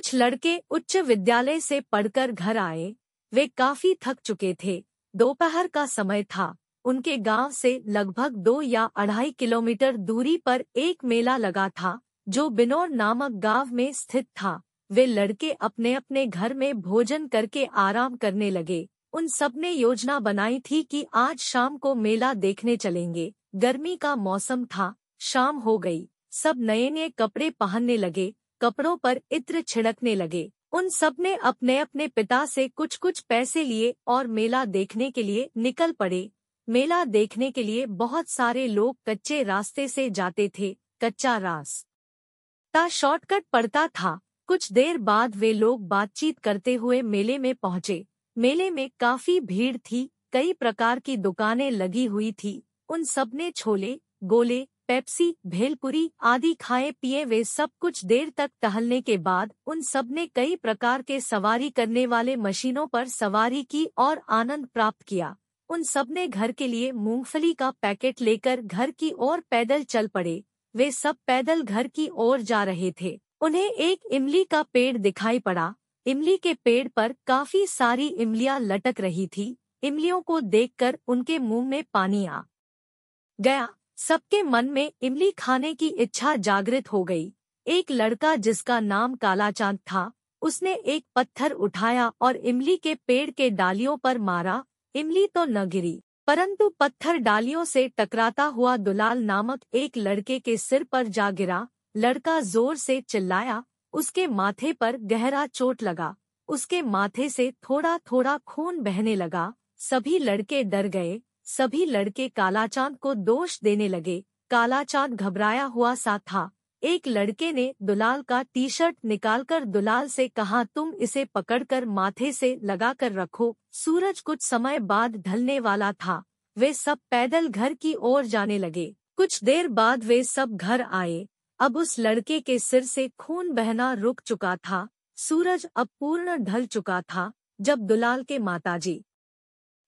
[0.00, 2.96] कुछ लड़के उच्च विद्यालय से पढ़कर घर आए।
[3.32, 4.84] वे काफ़ी थक चुके थे।
[5.16, 11.04] दोपहर का समय था। उनके गाँव से लगभग दो या अढ़ाई किलोमीटर दूरी पर एक
[11.04, 16.54] मेला लगा था, जो बिनौर नामक गाँव में स्थित था। वे लड़के अपने अपने घर
[16.54, 21.94] में भोजन करके आराम करने लगे। उन सबने योजना बनाई थी कि आज शाम को
[21.94, 27.96] मेला देखने चलेंगे। गर्मी का मौसम था। शाम हो गई। सब नए नए कपड़े पहनने
[27.96, 33.64] लगे। कपड़ों पर इत्र छिड़कने लगे। उन सबने अपने अपने पिता से कुछ कुछ पैसे
[33.64, 36.30] लिए और मेला देखने के लिए निकल पड़े।
[36.68, 43.44] मेला देखने के लिए बहुत सारे लोग कच्चे रास्ते से जाते थे, कच्चा रास्ता शॉर्टकट
[43.52, 48.06] पड़ता था। कुछ देर बाद वे लोग बातचीत करते हुए मेले में पहुँचे।
[48.38, 54.00] मेले में काफ़ी भीड़ थी, कई प्रकार की दुकानें लगी हुई थी। उन सबने छोले,
[54.24, 59.82] गोले पेप्सी, भेलपुरी आदि खाए पिए वे सब कुछ देर तक टहलने के बाद उन
[59.82, 65.36] सबने कई प्रकार के सवारी करने वाले मशीनों पर सवारी की और आनंद प्राप्त किया।
[65.68, 70.44] उन सबने घर के लिए मूंगफली का पैकेट लेकर घर की ओर पैदल चल पड़े।
[70.76, 75.38] वे सब पैदल घर की ओर जा रहे थे। उन्हें एक इमली का पेड़ दिखाई
[75.38, 75.74] पड़ा।
[76.06, 81.68] इमली के पेड़ पर काफ़ी सारी इमलियाँ लटक रही थी। इमलियों को देखकर उनके मुँह
[81.68, 82.42] में पानी आ
[83.40, 87.32] गया। सबके मन में इमली खाने की इच्छा जागृत हो गई।
[87.66, 90.10] एक लड़का जिसका नाम काला चाँद था,
[90.42, 95.64] उसने एक पत्थर उठाया और इमली के पेड़ के डालियों पर मारा। इमली तो न
[95.68, 101.30] गिरी, परंतु पत्थर डालियों से टकराता हुआ दुलाल नामक एक लड़के के सिर पर जा
[101.32, 103.62] गिरा। लड़का ज़ोर से चिल्लाया,
[103.94, 106.14] उसके माथे पर गहरा चोट लगा।
[106.48, 111.20] उसके माथे से थोड़ा थोड़ा खून बहने लगा। सभी लड़के डर गए।
[111.50, 116.50] सभी लड़के कालाचांद को दोष देने लगे। कालाचांद घबराया हुआ सा था।
[116.82, 122.32] एक लड़के ने दुलाल का टी शर्ट निकालकर दुलाल से कहा, तुम इसे पकड़कर माथे
[122.32, 126.22] से लगाकर रखो। सूरज कुछ समय बाद ढलने वाला था।
[126.56, 131.26] वे सब पैदल घर की ओर जाने लगे। कुछ देर बाद वे सब घर आए।
[131.60, 136.66] अब उस लड़के के सिर से खून बहना रुक चुका था। सूरज अब पूर्ण ढल
[136.66, 139.02] चुका था, जब दुलाल के माताजी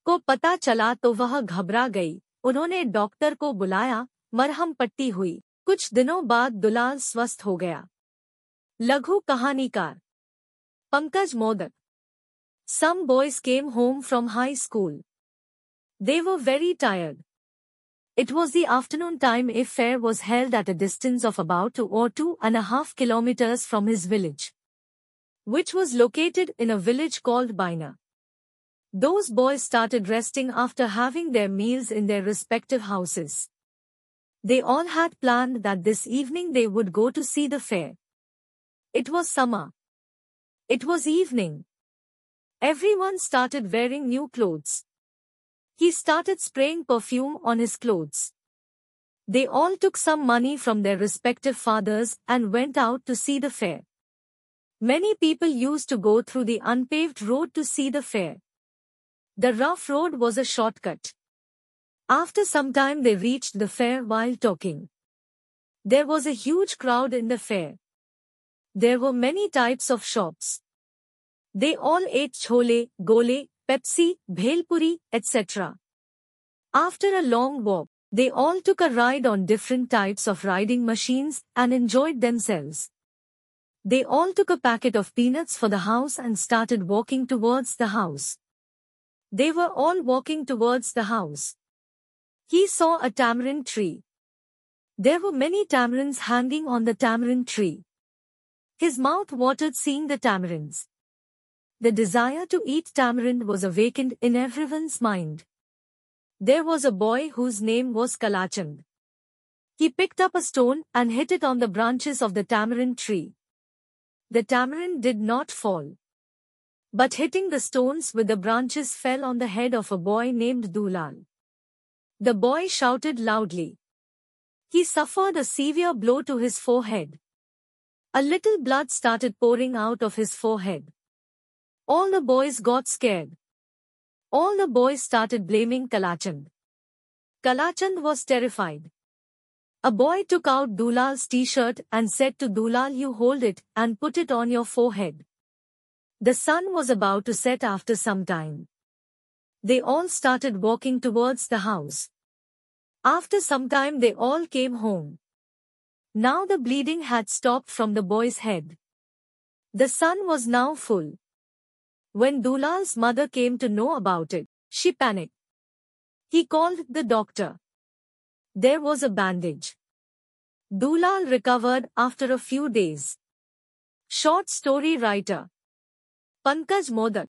[0.04, 5.34] को पता चला तो वह घबरा गई उन्होंने डॉक्टर को बुलाया मरहम पट्टी हुई
[5.66, 7.86] कुछ दिनों बाद दुलाल स्वस्थ हो गया
[8.80, 9.98] लघु कहानीकार
[10.92, 11.72] Pankaj Modak
[12.68, 15.02] some boys came home from high school
[16.00, 17.22] they were very tired
[18.16, 21.86] It was the afternoon time a fair was held at a distance of about two
[21.86, 24.52] or two and a half kilometers from his village,
[25.46, 27.94] which was located in a village called Baina.
[28.94, 33.48] Those boys started resting after having their meals in their respective houses.
[34.44, 37.94] They all had planned that this evening they would go to see the fair.
[38.92, 39.70] It was summer.
[40.68, 41.64] It was evening.
[42.60, 44.84] Everyone started wearing new clothes.
[45.76, 48.32] He started spraying perfume on his clothes.
[49.26, 53.50] They all took some money from their respective fathers and went out to see the
[53.50, 53.84] fair.
[54.80, 58.36] Many people used to go through the unpaved road to see the fair.
[59.38, 61.12] The rough road was a shortcut.
[62.08, 64.90] After some time they reached the fair while talking.
[65.84, 67.76] There was a huge crowd in the fair.
[68.74, 70.60] There were many types of shops.
[71.54, 75.76] They all ate chole, gole, Pepsi, Bhelpuri, etc.
[76.74, 81.42] After a long walk, they all took a ride on different types of riding machines
[81.56, 82.90] and enjoyed themselves.
[83.82, 87.88] They all took a packet of peanuts for the house and started walking towards the
[87.88, 88.36] house.
[89.34, 91.56] They were all walking towards the house.
[92.48, 94.02] He saw a tamarind tree.
[94.98, 97.84] There were many tamarinds hanging on the tamarind tree.
[98.78, 100.86] His mouth watered seeing the tamarinds.
[101.80, 105.44] The desire to eat tamarind was awakened in everyone's mind.
[106.38, 108.84] There was a boy whose name was Kalachand.
[109.78, 113.32] He picked up a stone and hit it on the branches of the tamarind tree.
[114.30, 115.96] The tamarind did not fall.
[116.94, 120.74] But hitting the stones with the branches fell on the head of a boy named
[120.74, 121.24] Dulal.
[122.20, 123.78] The boy shouted loudly.
[124.68, 127.18] He suffered a severe blow to his forehead.
[128.12, 130.92] A little blood started pouring out of his forehead.
[131.88, 133.36] All the boys got scared.
[134.30, 136.48] All the boys started blaming Kalachand.
[137.42, 138.90] Kalachand was terrified.
[139.82, 144.18] A boy took out Dulal's t-shirt and said to Dulal you hold it and put
[144.18, 145.24] it on your forehead.
[146.24, 148.68] The sun was about to set after some time.
[149.64, 152.10] They all started walking towards the house.
[153.04, 155.18] After some time they all came home.
[156.14, 158.76] Now the bleeding had stopped from the boy's head.
[159.74, 161.14] The sun was now full.
[162.12, 165.34] When Dulal's mother came to know about it, she panicked.
[166.28, 167.58] He called the doctor.
[168.54, 169.74] There was a bandage.
[170.72, 173.18] Dulal recovered after a few days.
[174.06, 175.48] Short story writer
[176.44, 177.28] Pankaj Modak.